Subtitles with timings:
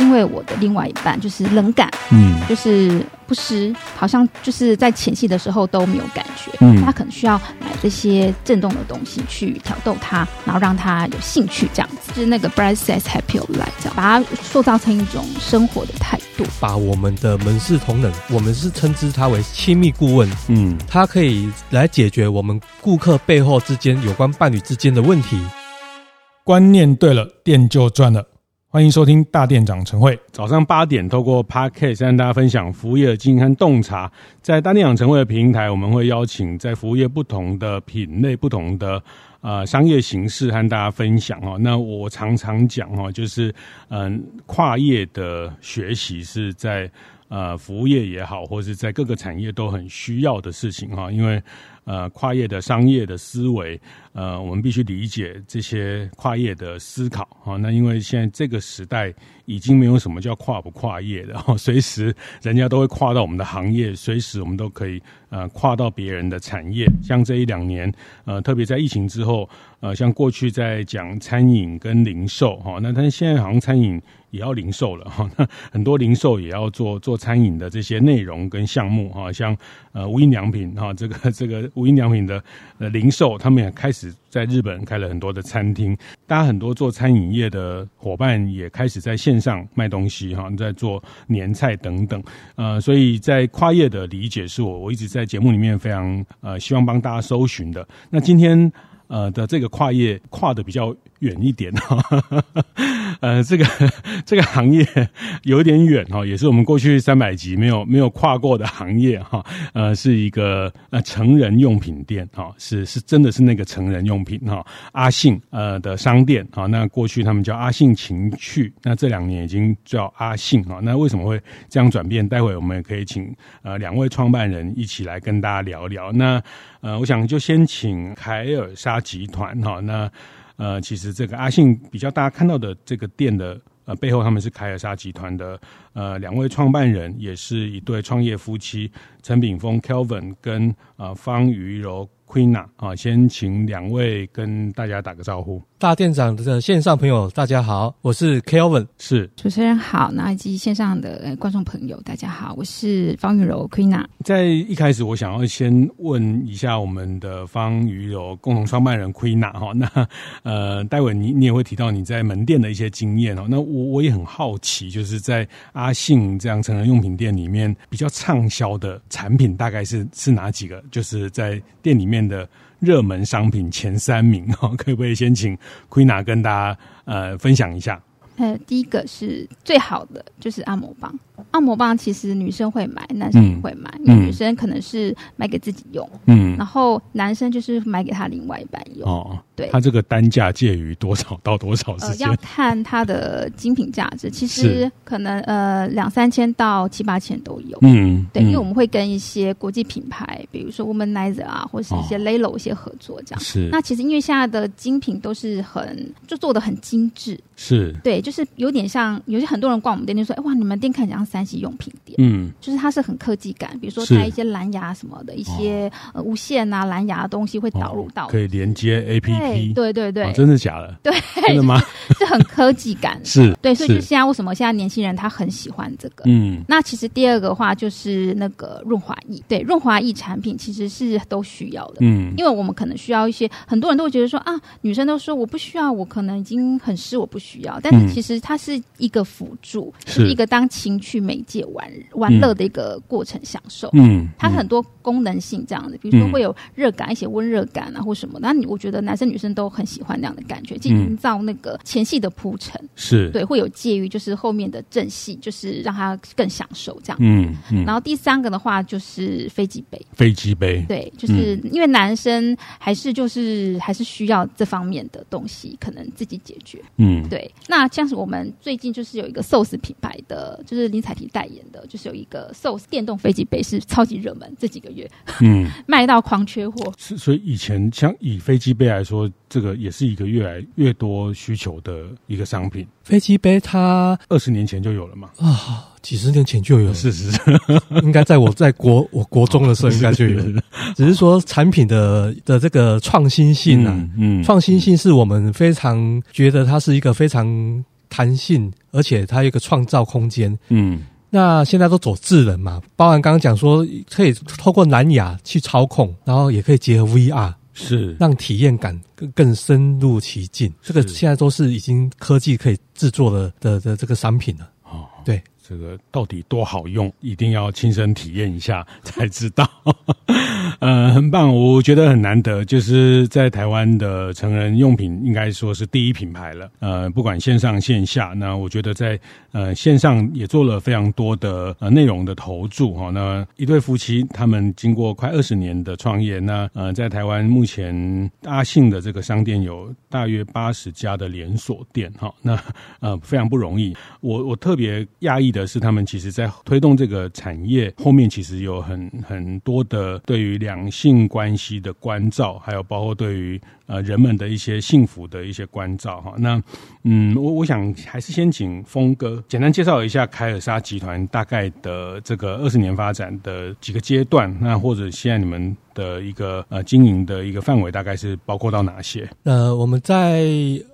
[0.00, 16.44] 因为我的另外一半就是冷感，嗯，就是不湿，好像就是在前戏的时候都没有感觉，嗯，他可能需要买这些震动的东西去挑逗他，然后让他有兴趣，这样子，就是那个 Bright Sex Happy Life，这样把它塑造成一种生活的态度。
[16.58, 25.38] 把我们的门市同仁，我们是称之他为亲密顾问，嗯，他可以来解决我们顾客背后之间有关伴侣之间的问题。
[26.42, 28.24] 观念对了，店就赚了。
[28.72, 34.08] 欢迎收听大店长晨会，早上八点透过 Podcast 跟大家分享服务业的经营和洞察。
[34.40, 39.02] 在大店长晨会的平台，我们会邀请在服务业不同的品类、不同的
[39.40, 41.58] 呃商业形式和大家分享哦。
[41.58, 43.52] 那我常常讲哦，就是
[43.88, 46.88] 嗯，跨业的学习是在
[47.26, 51.42] 呃服务业也好，或是在各个产业都很需要的事情哈，因为。
[51.84, 53.80] 呃，跨业的商业的思维，
[54.12, 57.56] 呃，我们必须理解这些跨业的思考啊。
[57.56, 59.12] 那因为现在这个时代
[59.46, 66.86] 已经没有什么叫跨不跨业的， 随时人家都会跨到我们的行业，随时我们都可以呃跨到别人的产业。
[67.02, 67.92] 像这一两年，
[68.24, 69.48] 呃，特别在疫情之后，
[69.80, 74.00] 呃，像过去在讲餐饮跟零售哈，那但是现在好像餐饮
[74.30, 79.56] 也要零售了 哈，那很多零售也要做做餐饮的这些内容跟项目哈，像
[79.92, 81.60] 呃无印良品哈，这个这个。
[81.74, 82.42] 无印良品的
[82.78, 85.96] 呃零售，他们也开始在日本开了很多的餐厅。
[86.26, 92.22] 大家很多做餐饮业的伙伴也开始在线上卖东西哈，在做年菜等等。
[92.56, 97.86] 呃，所以在跨业的理解是我我一直在节目里面非常呃希望帮大家搜寻的。
[98.10, 98.70] 那今天
[99.06, 101.98] 呃的这个跨业跨的比较远一点哈。
[103.20, 103.64] 呃，这个
[104.24, 104.86] 这个行业
[105.42, 109.44] 有点远哈，也是我们过去三百集没有没有跨过的行业哈。
[109.74, 114.64] 呃，是一个呃成人用品店哈，是是真的是那个成人用品哈。
[114.92, 120.80] 阿信呃的商店哈，那过去他们叫阿信情趣，那这两年已经叫阿信哈。
[120.82, 122.26] 那为什么会这样转变？
[122.26, 126.10] 待会我们也可以请呃两位创办人一起来跟大家聊聊。
[126.12, 126.42] 那
[126.80, 130.10] 呃，我想就先请凯尔莎集团哈那。
[130.60, 135.58] 呃，其实这个阿信比较大家看到的这个店的呃背后，他们是凯尔莎集团的
[135.94, 145.62] 呃两位创办人，也是一对创业夫妻陈炳峰 Kelvin 跟呃方瑜柔 Queena 啊，先请两位跟大家打个招呼。
[145.80, 154.04] 大店长的线上朋友，大家好，我是 Kelvin，是主持人好，那以及线上的观众朋友，大家好，我是方雨柔 Queena。
[154.22, 160.06] 在一开始，我想要先问一下我们的方雨柔共同创办人 Queena 哈，那
[160.42, 170.84] 呃，待会你你也会提到你在门店的一些经验哦，那我我也很好奇，就是在阿信这样成人用品店里面比较畅销的产品大概是是哪几个？
[170.90, 172.46] 就是在店里面的。
[172.80, 175.56] 热门商品前三名哈， 可不可以先请
[175.88, 178.02] Queena 跟大家呃分享一下？
[178.36, 181.14] 呃，第一个是最好的，就是按摩棒。
[181.50, 183.90] 按摩棒其实女生会买，男生也会买。
[183.98, 189.08] 嗯、因为女生可能是买给自己用，嗯，然后男生就是买给他另外一半用。
[189.08, 192.28] 哦，对，他这个单价介于多少到多少之间？
[192.28, 197.78] 呃，要看它的精品价值，其实可能呃两三千到七八千都有。
[197.82, 203.40] 嗯，对，因为我们会跟一些国际品牌，比如说 Womanizer 啊，或是一些 Lelo 一些合作这样。
[203.40, 203.68] 是。
[203.70, 220.94] 那其实因为现在的精品都是很就做的很精致，是对，就是有点像有些很多人逛我们店就说，哎哇，你们店看起来像三 C 用品店，嗯，就是它是很科技感，比如说带一些蓝牙什么的，一些呃无线啊蓝牙的东西会导入到，可以连接 APP，对对对，真的假的？
[221.02, 221.14] 对，
[221.46, 221.80] 真的吗？
[222.18, 224.10] 是很科技感， 是对，所以就是。
[224.10, 226.24] 现在为什么现在年轻人他很喜欢这个？
[226.26, 253.30] 嗯，那其实第二个话就是那个润滑液，对，润滑液产品其实是都需要的，嗯，因为我们可能需要一些，很多人都会觉得说啊，女生都说我不需要，我可能已经很湿，我不需要，但是其实它是一个辅助，是一个当情趣媒介玩玩乐的一个过程享受，嗯，它很多功能性这样的，比如说会有热感，一些温热感啊或什么，那你我觉得男生女生都很喜欢那样的感觉，去营造那个前戏的铺陈，是。
[253.30, 275.08] 对，会有介于就是后面的正戏，就是让他更享受这样，嗯，然后第三个的话就是飞机杯，飞机杯，对，就是因为男生还是就是还是需要这方面的东西，可能自己解决，嗯，对，那像是我们最近就是有一个寿司品牌的，就是林采缇代言的，就是有一个 SOS 电动飞机杯是超级热门，这几个月，
[275.40, 276.92] 嗯， 卖到狂缺货。
[276.96, 282.86] 是，所以以前像以飞机杯来说，说这个也是一个越来越多需求的一个商品。
[283.02, 285.30] 飞机杯它二十年前就有了嘛？
[285.38, 287.40] 啊，几十年前就有了， 是是是，
[288.04, 290.62] 应该在我在国我国中的时候应该就有 了，
[290.94, 301.06] 只是说产品的的这个创新性啊，嗯，创新性是我们非常觉得它是一个非常弹性，而且它有一个创造空间，嗯。
[301.32, 310.74] 那现在都走智能嘛，包含刚刚讲说可以透过蓝牙去操控，然后也可以结合 VR，是让体验感更更深入其境。
[310.82, 314.68] 这个现在都是已经科技可以制作的的的这个商品了。
[314.82, 315.40] 哦，对。
[315.70, 319.64] 这个到底多好用，一定要亲身体验一下 才知道。
[320.80, 326.68] 呃，很棒，我觉得很难得，就是在台湾的成人用品应该说是第一品牌了。
[326.80, 329.18] 呃，不管线上线下，那我觉得在
[329.52, 333.10] 呃线上也做了非常多的呃内容的投注哈。
[333.10, 342.32] 那一对夫妻他们经过快二十年的创业，那呃在台湾目前阿信的这个商店有大约八十家的连锁店哈。
[342.42, 342.58] 那
[343.00, 345.59] 呃非常不容易，我我特别讶异的。
[345.66, 356.34] 是他们其实，在推动这个产业后面，其实有很很多的对于两性关系的关照，还有包括对于呃人们的一些幸福的一些关照哈。
[356.38, 356.62] 那
[357.04, 365.76] 嗯，我我想还是先请峰哥简单介绍一下凯尔莎集团大概的这个二十年发展的几个阶段，那或者现在你们。
[366.00, 369.28] 的一个呃经营的一个范围大概是包括到哪些？
[369.44, 370.48] 呃，我们在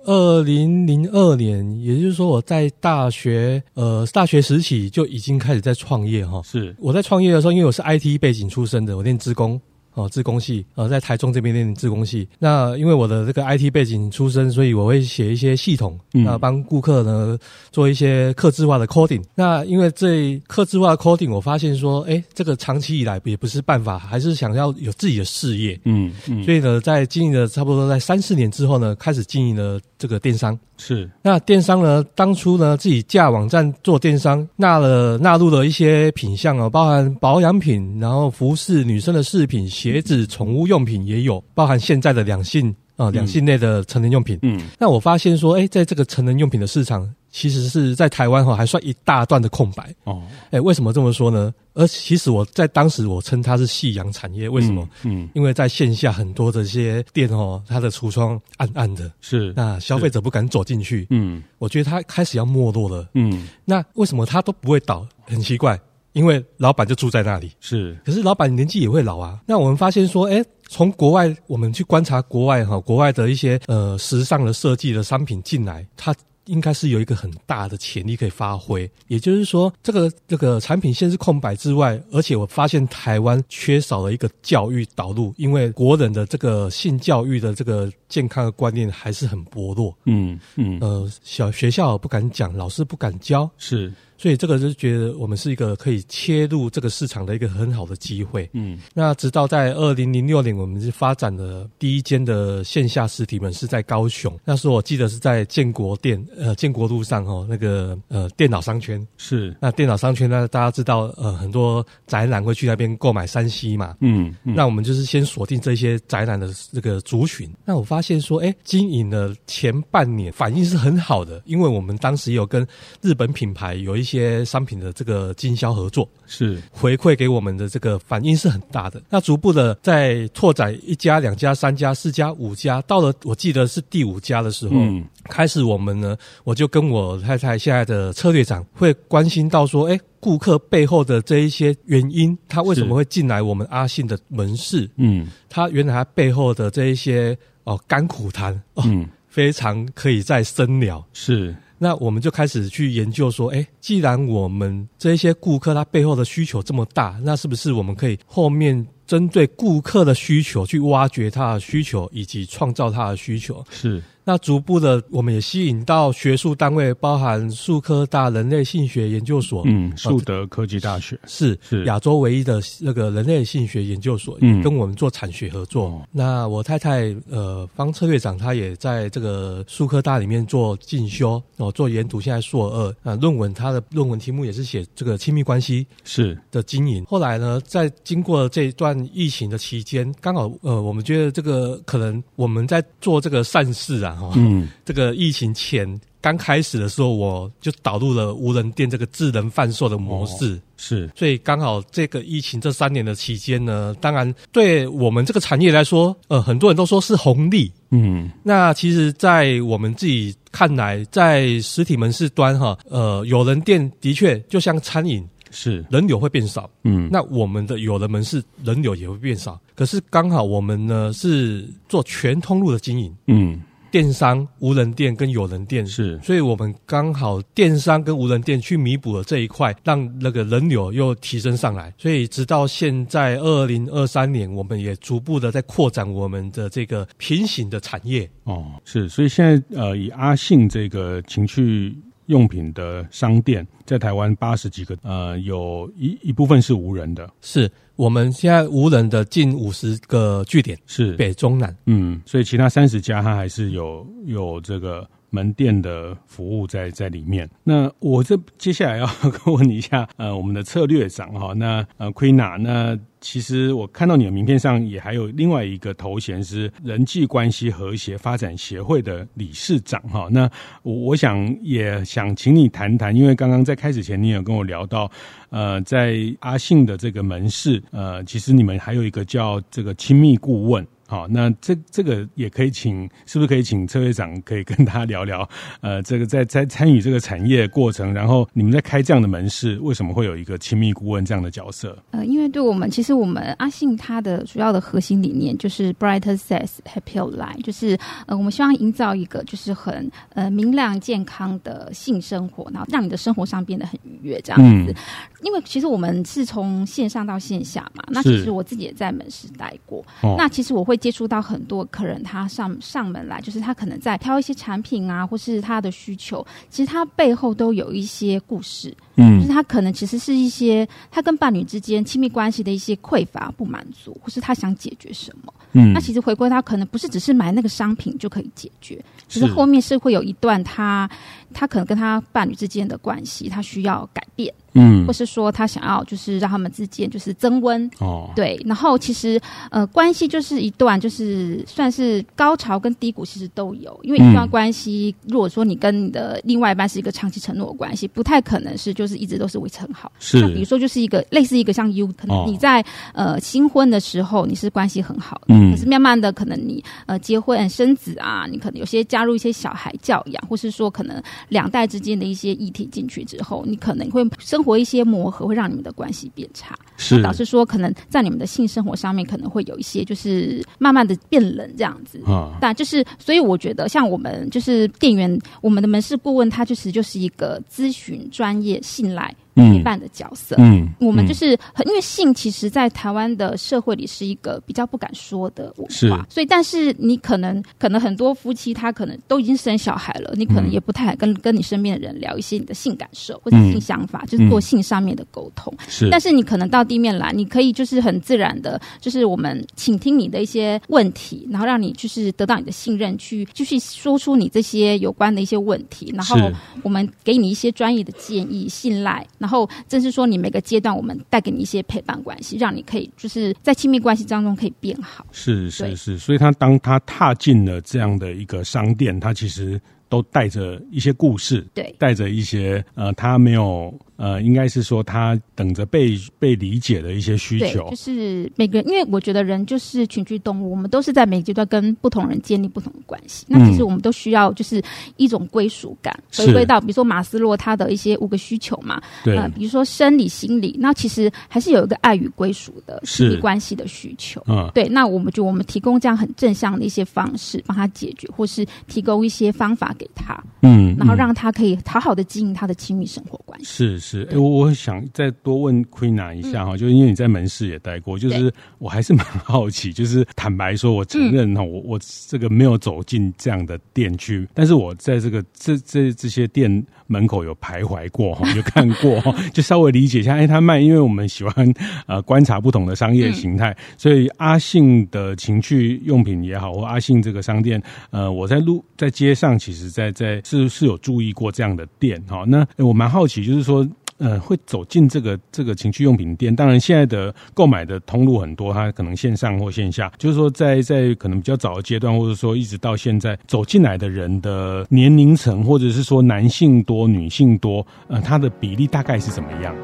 [0.05, 6.41] 二零零二年，也就是说我在大学呃大学时期就已经开始在创业哈。
[6.43, 9.59] 是我在创业的时候，因为我是 IT 背景出身的，我念职工。
[9.97, 12.27] 哦，自工系，呃，在台中这边念自工系。
[12.37, 17.35] 那因为我的这个 IT 背景出身，所以我会写一些系统，那帮顾客呢
[17.71, 19.23] 做一些客制化的 coding。
[19.33, 25.79] 那因为这客制化的 coding，我发现说，哎，这个长期以来也不是办法，还是想要有自己的事业。
[25.85, 26.43] 嗯嗯。
[26.43, 30.57] 所以呢，在经营了差不多在三四年之后呢，开始经营了这个电商。
[30.77, 31.09] 是。
[31.21, 39.67] 那电商呢，当初呢自己架网站做电商，纳了纳入了一些品项哦，包含保养品，然后服饰、女生的饰品。
[39.67, 44.39] 鞋子、宠物用品也有，包含现在的两性啊，两性类的成人用品。
[44.41, 49.93] 嗯，那我发现说，哎、欸，在这个成人用品的市场，其实是在台湾哈，还算一大段的空白。
[50.03, 51.53] 哦，哎，为什么这么说呢？
[51.73, 54.87] 而其实我在当时我称它是夕阳产业，为什么？
[55.03, 61.05] 嗯，嗯因为在线下很多的这些店哦，它的橱窗暗暗的，是那消费者不敢走进去。
[61.09, 63.07] 嗯，我觉得它开始要没落了。
[63.13, 65.07] 嗯，那为什么它都不会倒？
[65.25, 65.79] 很奇怪。
[66.13, 67.95] 因为老板就住在那里，是。
[68.03, 69.39] 可是老板年纪也会老啊。
[69.45, 76.15] 那我们发现说，哎，从国外我们去观察国外哈，国外的一些呃时尚的设计的商品进来，它
[76.47, 78.89] 应该是有一个很大的潜力可以发挥。
[79.07, 89.95] 也就是说，这个这个产品线是空白之外，而且我发现台湾缺少了一个教育导入，因为国人的这个性教育的这个健康的观念还是很薄弱。
[90.05, 93.93] 嗯嗯，呃，小学校不敢讲，老师不敢教，是。
[94.17, 98.49] 所以这个就觉得我们是一个可以切入这个市场的一个很好的机会。
[98.53, 104.35] 嗯，那直到在二零零六年，我们是发展了第一间的线下实体门市在高雄。
[104.43, 109.55] 那时候我记得是在建国店，呃，建国路上哦，那个呃电脑商圈是。
[109.61, 113.95] 那电脑商圈呢，大家知道呃很多宅男会去那边购买三 C 嘛。
[113.99, 117.47] 嗯，嗯，那我们就是先锁定这些宅男的这个族群。
[117.63, 122.67] 那我发现说，哎，经营了前半年反应是很好的，因为我们当时有跟
[122.99, 124.06] 日本品牌有一。
[124.07, 129.01] 一些商品的这个经销合作是回馈给我们的这个反应是很大的。
[129.09, 144.89] 那逐步的在拓展一家、两家、三家、四家、五家，到了我记得是第五家的时候，嗯，开始我们呢，我就跟我太太现在的策略长会关心到说，哎，顾客背后的这一些原因，他为什么会进来我们阿信的门市？
[144.95, 151.05] 嗯，他原来他背后的这一些哦甘苦谈，哦，嗯，非常可以再深聊。
[151.11, 151.53] 是。
[151.77, 163.63] 那我们就开始去研究说，哎，既然我们这些顾客他背后的需求这么大，那是不是我们可以后面针对顾客的需求去挖掘他的需求，以及创造他的需求？
[163.69, 164.01] 是。
[164.27, 175.85] 那逐步的，我们也吸引到学术单位，包含树科大人类性学研究所，嗯，树德科技大学是是亚洲唯一的那个人类性学研究所，嗯，跟我们做产学合作。
[175.85, 187.05] 哦、那我太太呃方策略长，他也在这个树科大里面做进修哦，做研读，现在硕二啊，论文他的论文题目也是写这个亲密关系是的经营。
[187.05, 194.16] 后来呢，在经过这一段疫情的期间，刚好呃，我们觉得这个可能我们在做这个善事啊。
[194.35, 200.55] 嗯，这个疫情前刚开始的时候，我就导入了无人店这个智能贩售的模式。
[200.55, 207.71] 哦、是，所以刚好这个疫情这三年的期间呢，当然对我们这个产业来说，呃，很多人都说是红利。
[207.89, 215.27] 嗯，那其实，在我们自己看来，在实体门市端哈，呃，有人店的确就像餐饮。
[215.49, 219.57] 是人流会变少，嗯，那我们的有人门市人流也会变少。
[219.75, 223.61] 可是刚好我们呢是做全通路的经营，嗯，
[223.97, 231.91] 电商、无人店跟有人店是，所以我们刚好电商跟无人店去弥补了这一块，让那个人流又提升上来。
[231.97, 238.29] 所以直到现在二零二三年，我们也逐步的在扩展我们的这个平行的产业。
[238.43, 241.97] 哦，是，所以现在呃，以阿信这个情趣。
[242.27, 257.49] 用品的商店在台湾八十几个，呃，有一一部分是无人的，是我们现在无人的近五十个据点，是北中南，嗯，所以其他三十家它还是有有这个门店的服务在在里面。
[257.63, 259.09] 那我这接下来要
[259.51, 262.97] 问你一下，呃，我们的策略长哈，那呃，Queena 那。
[263.19, 270.27] 其实我看到你的名片上也还有另外一个头衔是人际关系和谐发展协会的理事长哈。
[270.31, 270.49] 那
[270.83, 275.11] 我我想也想请你谈谈，因为刚刚在开始前你有跟我聊到，
[275.49, 280.85] 呃，在阿信的这个门市，呃，其实你们还有一个叫这个亲密顾问。
[281.09, 285.47] 好，那这这个也可以请，是不是可以请车队长可以跟大家聊聊？
[285.79, 291.97] 呃，这个在在参与这个产业过程，然后你们在开这样的门市，为什么会有一个亲密顾问这样的角色？
[292.11, 304.91] 呃，因为对我们，其实我们阿信他的主要的核心理念就是 Brighter Sex Happier Life，就是呃，我们希望营造一个就是很呃明亮健康的性生活，然后让你的生活上变得很愉悦这样子。
[304.91, 304.95] 嗯、
[305.43, 310.96] 因为其实我们是从线上到线下嘛，那其实我自己也在门市待过，哦、那其实我会。
[310.97, 331.09] 接触到很多客人，他上上门来，就是他可能在挑一些产品啊，或是他的需求，其实他背后都有一些故事，嗯，就是他可能其实是一些他跟伴侣之间亲密关系的一些匮乏、不满足，或是他想解决什么，嗯，那其实回归他可能不是只是买那个商品就可以解决，其实后面是会有一段他
[331.53, 334.53] 他可能跟他伴侣之间的关系，他需要改变。
[334.79, 337.89] 嗯，或是说他想要就是让他们之间就是增温。
[337.97, 350.11] 哦，对，然后其实呃关系就是一段就是算是高潮跟低谷其实都有，因为一段关系、嗯、如果说你跟你的另外一半是一个长期承诺的关系，不太可能是就是一直都是维持很好。
[350.19, 352.81] 是，那比如说就是一个类似一个像 U，可能你在、
[353.13, 364.67] 哦、呃新婚的时候你是关系很好的，嗯，可是慢慢的可能你呃结婚生子啊，你可能有些加入一些小孩教养，或是说可能两代之间的一些议题进去之后，你可能会生。
[364.67, 372.57] 活一些磨合会让你们的关系变差，是导致说可能在你们的性生活上面可能会有一些就是慢慢的变冷这样子啊。
[372.59, 395.73] 但就是所以我觉得像我们就是店员，我们的门市顾问他就是就是一个咨询专业进来陪伴的角色，嗯，我们就是很，因为性其实，在台湾的社会里是一个比较不敢说的文化，所以，但是你可能，可能很多夫妻他可能都已经生小孩了，你可能也不太跟跟你身边的人聊一些你的性感受或者性想法，嗯、就是做性上面的沟通。
[395.87, 406.37] 是，但是你可能到地面来，你可以就是很自然的，就是我们倾听你的一些问题，然后让你就是得到你的信任，去继续说出你这些有关的一些问题，然后
[406.83, 409.25] 我们给你一些专业的建议，信赖。
[409.37, 415.25] 然后，正是说，你每个阶段，我们带给你一些陪伴关系，让你可以就是在亲密关系当中可以变好。
[415.31, 423.93] 是是是，所以他当他踏进了这样的一个商店，他其实都带着一些故事，对，带着一些呃，他没有。
[424.17, 433.45] 呃，应该是说他等着被被理解的一些需求，对，就是每个人，因为我觉得人就是群居动物，我们都是在每个阶段跟不同人建立不同的关系。
[433.47, 434.81] 那其实我们都需要就是
[435.17, 444.43] 一种归属感，回归到比如说马斯洛他的一些五个需求嘛，对，呃，比如说生理、心理，那其实还是有一个爱与归属的亲密关系的需求。
[444.47, 453.65] 嗯，对，那我们就我们提供这样很正向的一些方式帮他解决，或是提供一些方法给他，嗯，然后让他可以好好的经营他的亲密生活关系。
[453.65, 454.06] 是。
[454.07, 466.85] 是，哎，我我想再多问 Queena 一下哈，嗯、就是因为你在门市也待过，就是我还是 蛮好奇，就是坦白说，我承认哈，我我这个没有走进这样的店去，但是我在这个这这这些店。
[467.09, 470.33] 门口有徘徊过哈，有看过哈， 就稍微理解一下。
[470.33, 471.73] 哎，他卖，因为我们喜欢
[472.05, 482.43] 呃观察不同的商业形态，所以阿信的情趣用品也好，或阿信这个商店，呃，我在路在街上，其实在在是是有注意过这样的店哈。
[482.45, 483.87] 那我蛮好奇，就是说。
[484.17, 486.55] 呃会走进这个这个情趣用品店？
[486.55, 499.75] 当然，现在的购买的通路很多，它可能线上或线下，就是说在在可能比较早的阶段，或者说一直到现在走进来的人的年龄层，或者是说男性多、女性多，呃，它的比例大概是怎么样？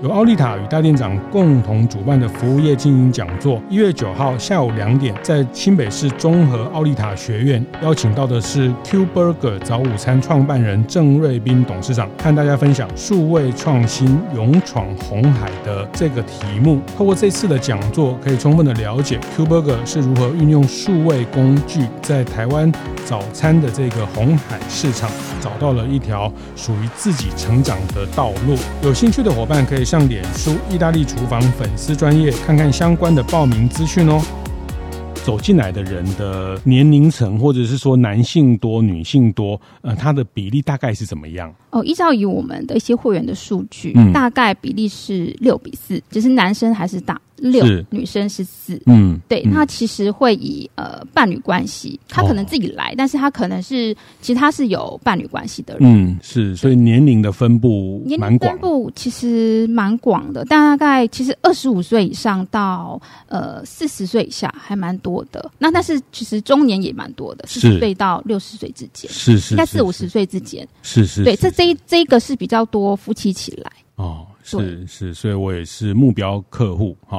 [0.00, 16.80] 由奥利塔与大店长共同主办的服务业经营讲座，一月九号下午两点，在新北市中和奥利塔学院邀请到的是 Q Burger 早午餐创办人郑瑞斌董事长，和大家分享数位创新勇闯红海的这个题目。
[16.96, 22.70] 透过这次的讲座，可以充分的了解 Q Burger 是如何运用数位工具，在台湾
[23.04, 28.56] 早餐的这个红海市场，找到了一条属于自己成长的道路。
[28.80, 29.87] 有兴趣的伙伴可以。
[29.88, 34.20] 上脸书意大利厨房粉丝专业看看相关的报名资讯哦。
[35.24, 41.50] 走进来的人的年龄层，或者是说男性多、女性多，呃，它的比例大概是怎么样？
[41.70, 47.18] 哦，依照以我们的一些会员的数据，嗯，大概比例是六比四，只是男生还是大。
[47.38, 73.70] 六女生是四，嗯，对，那其实会以呃伴侣关系，他可能自己来，哦、但是他可能是其实他是有伴侣关系的人，嗯，是，所以年龄的分布蛮广，年龄分布其实蛮广的，大概其实二十五岁以上到呃四十岁以下还蛮多的，那但是其实中年也蛮多的，四十岁到六十岁之间，是是，是，应该四五十岁之间，是是，对，这这一这一个是比较多夫妻起来。
[73.96, 74.26] 哦。
[74.56, 76.96] 是是，所以我也是目标客户。
[77.06, 77.18] 好，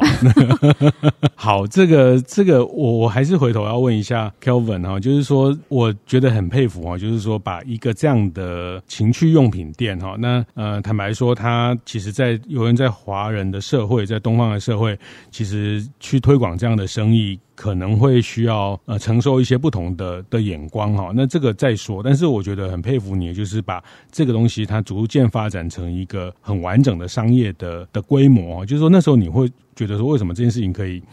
[1.35, 14.97] 好，这个这个，我我还是回头要问一下 Kelvin 哈，就是说，我觉得很佩服哈，就是说，把一个这样的情趣用品店哈，那呃，坦白说，他其实，在有人在华人的社会，在东方的社会，
[15.31, 17.39] 其实去推广这样的生意。
[17.59, 22.01] 可能会需要呃承受一些不同的的眼光哈，那这个再说。
[22.01, 31.03] 但是我觉得很佩服你，就是把这个东西它逐渐发展成一个很完整的商业的的规模，就是说那时候你会觉得说，为什么这件事情可以？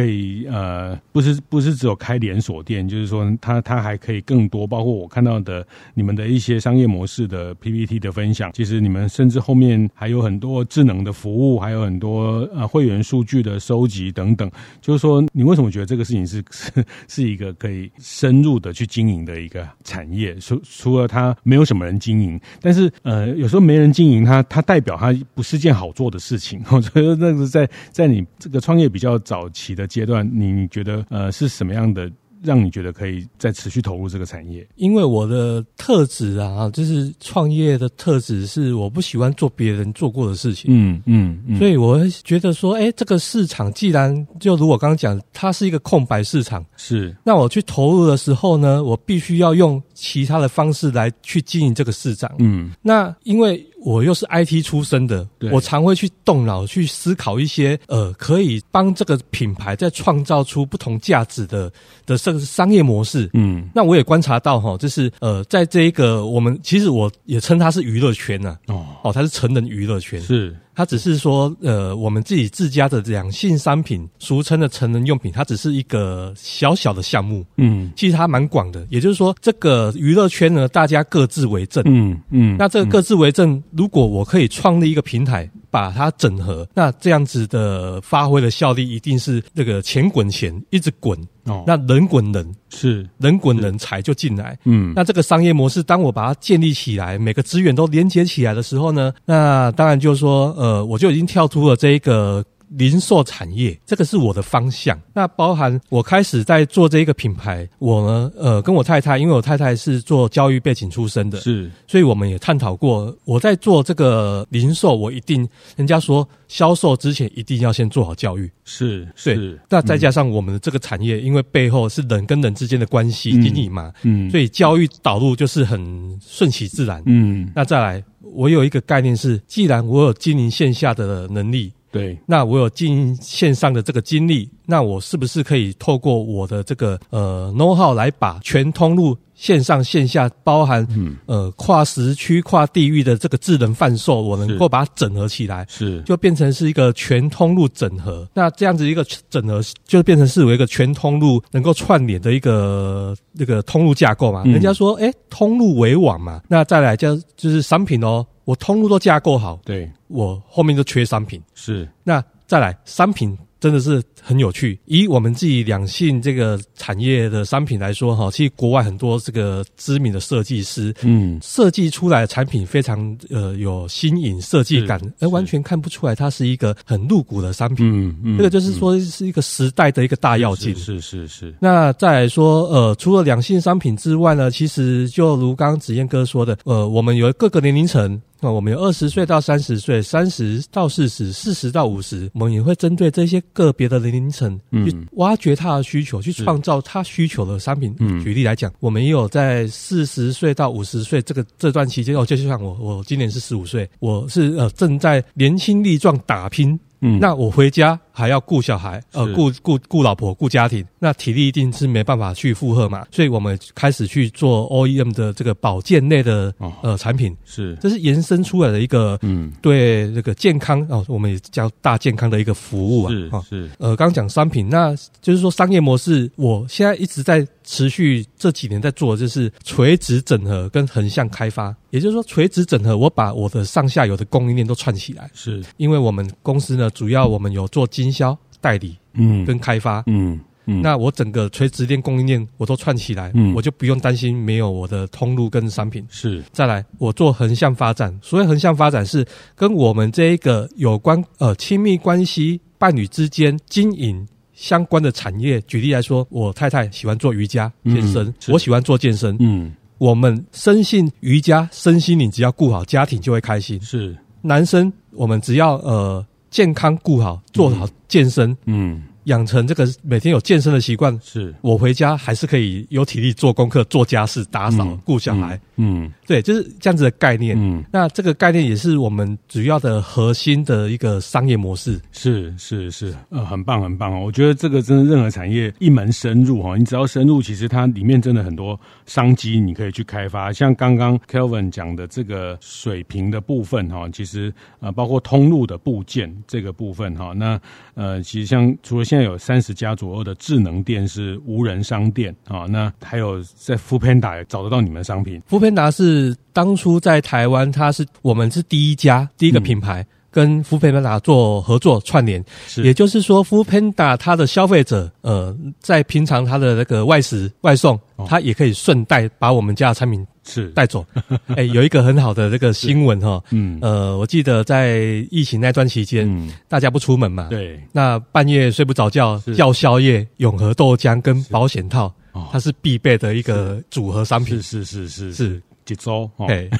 [0.00, 14.50] 可以呃，不是不是只有开连锁店，就是说它它还可以更多，包括我看到的你们的一些商业模式的 PPT 的分享，其实你们甚至后面还有很多智能的服务，还有很多呃会员数据的收集等等。
[14.80, 20.34] 就是说，你为什么觉得这个事情是 是是一个可以深入的去经营的一个产业？
[20.36, 26.58] 除除了它没有什么人经营，但是呃有时候没人经营它，它代表它不是件好做的事情。
[26.72, 29.89] 我觉得那个在在你这个创业比较早期的。
[29.90, 32.10] 的阶段，你觉得呃是什么样的，
[32.42, 34.66] 让你觉得可以再持续投入这个产业？
[34.76, 40.70] 因为我的特质啊，就是创业的特质是我不喜欢做别人做过的事情。
[40.72, 52.30] 嗯嗯，嗯，所以我会觉得说，哎，这个市场既然就如我刚刚讲，它是一个空白市场，是那我去投入的时候呢，我必须要用其他的方式来去经营这个市场。
[52.38, 53.64] 嗯，那因为。
[53.82, 61.72] 我又是 IT 出身的，我常会去动脑去思考一些呃，可以帮这个品牌再创造出不同价值的
[62.04, 63.30] 的这个商业模式。
[63.32, 70.54] 嗯，那我也观察到哈，就是呃，在这一个我们其实我也称它是娱乐圈呐，哦哦，它是成人娱乐圈是。
[70.74, 77.44] 它只是说，呃，我们自己自家的两性商品，俗称的成人用品，它只是一个小小的项目。
[77.56, 78.86] 嗯，其实它蛮广的。
[78.88, 81.82] 也就是说，这个娱乐圈呢，大家各自为政。
[81.86, 85.50] 嗯嗯，那这个各自为政，如果我可以创立一个平台。
[85.70, 91.64] 把它整合，那这样子的发挥的效力一定是那个钱滚钱，一直滚哦。
[91.66, 94.92] 那人滚人是人滚人才就进来，嗯。
[94.94, 102.44] 那这个商业模式，当我把它建立起来，每个资源都连接起来的时候呢，那当然就是说，呃，我就已经跳出了这一个。
[102.70, 104.98] 零售产业，这个是我的方向。
[105.12, 113.14] 那包含我开始在做这一个品牌，我呢，呃，跟我太太，因为我太太是做教育背景出身的，是，所以我们也探讨过。
[113.24, 119.34] 我在做这个零售，我一定，人家说销售之前一定要先做好教育，是，是。
[119.34, 127.50] 对，那再加上我们的这个产业，因为背后是人跟人之间的关系经营嘛，嗯，所以教育导入就是很顺其自然，嗯。
[127.52, 131.72] 那再来，我有一个概念是，既然我有经营线下的能力。
[131.92, 148.28] 对，那我有进线上的这个经历，那我是不是可以透过我的这个呃 know how 来把全通路线上线下包含嗯呃跨时区跨地域的这个智能贩售，我能够把它整合起来，是就变成是一个全通路整合。
[148.32, 154.42] 那这样子一个整合，就变成是为一个全通路能够串联的一个那个通路架构嘛。
[154.44, 156.40] 嗯、人家说，哎，通路为网嘛。
[156.46, 158.24] 那再来就就是商品哦。
[158.44, 161.40] 我通路都架构好，对，我后面就缺商品。
[161.54, 164.78] 是，那再来商品真的是很有趣。
[164.86, 177.86] 以我们自己两性这个产业的商品来说，哈，其实国外很多这个知名的设计师，嗯，设计出来的产品非常呃有新颖设计感，而完全看不出来它是一个很露骨的商品。
[177.86, 180.74] 嗯嗯，这个就是说是一个时代的一个大跃进。
[180.74, 181.54] 是是是。
[181.60, 188.20] 那再来说，呃，除了两性商品之外呢，其实就如刚刚子燕哥说的，呃，我们有各个年龄层。
[188.40, 197.94] 那我们有二十岁到三十岁，三十到四十，四十到五十，我们也会针对这些个别的年龄层去挖掘他的需求，去创造他需求的商品。
[198.22, 206.78] 举例来讲，我们也有在四十岁到五十岁这个这段期间，哦，就像我，我今年是十五岁，我是呃正在年轻力壮打拼。
[207.02, 227.46] 嗯，那我回家还要顾小孩，呃，顾顾顾老婆，顾家庭，那体力一定是没办法去负荷嘛，所以我们开始去做 OEM 的这个保健类的呃产品，是，这是延伸出来的一个嗯，对这个健康哦，我们也叫大健康的一个服务啊，是是，呃，刚讲商品，那就是说商业模式，我现在一直在。
[227.62, 235.30] 持续这几年在做的就是垂直整合跟横向开发，也就是说垂直整合，我把我的上下游的供应链都串起来。
[235.34, 246.04] 是，因为我们公司呢，主要我们有做经销代理，嗯，跟开发，嗯嗯，那我整个垂直链供应链我都串起来，嗯，我就不用担心没有我的通路跟商品。
[246.10, 254.26] 是，再来我做横向发展，所谓横向发展是跟我们这一个有关呃亲密关系伴侣之间经营。
[254.52, 259.34] 相关的产业，举例来说，我太太喜欢做瑜伽健身，嗯、我喜欢做健身。
[259.40, 263.80] 嗯，我们深信瑜伽身心灵只要顾好，家庭就会开心。
[263.80, 268.56] 是男生，我们只要呃健康顾好，做好健身。
[268.66, 269.04] 嗯。
[269.24, 275.56] 嗯养成这个每天有健身的习惯，是我回家还是可以有体力做功课、做家事、打扫、顾小孩。
[275.76, 277.56] 嗯，嗯对，就是这样子的概念。
[277.58, 282.00] 嗯，那这个概念也是我们主要的核心的一个商业模式。
[282.12, 284.22] 是是是，呃，很棒很棒哦。
[284.24, 290.52] 我觉得这个真的任何产业一门深入哈，你只要深入，其实它里面真的很多商机你可以去开发。
[290.52, 297.60] 像刚刚 Kelvin 讲的这个水平的部分哈，其实呃包括通路的部件这个部分哈，那
[297.94, 305.42] 呃其实像除了现在有三十家左右的智能店是无人商店啊，那还有在 Foodpanda 也找得到你们的商品。
[305.50, 312.82] Foodpanda 是当初在台湾，它是我们是第一家第一个品牌跟 Foodpanda 做合作串联，是。
[312.82, 320.26] 也就是说 Foodpanda 它的消费者呃在平常它的那个外食外送，它也可以顺带把我们家的产品。
[320.42, 320.68] 是。
[320.70, 321.04] 带走，
[321.48, 324.98] 哎、欸，有一个很好的这个新闻哈， 嗯，呃，我记得在
[325.30, 332.12] 疫情那段期间，嗯，大家不出门嘛，对，那半夜睡不着觉，叫宵夜，永和豆浆跟保险套，
[332.50, 335.34] 它是必备的一个组合商品，是是是是。
[335.34, 336.70] 是几周，对，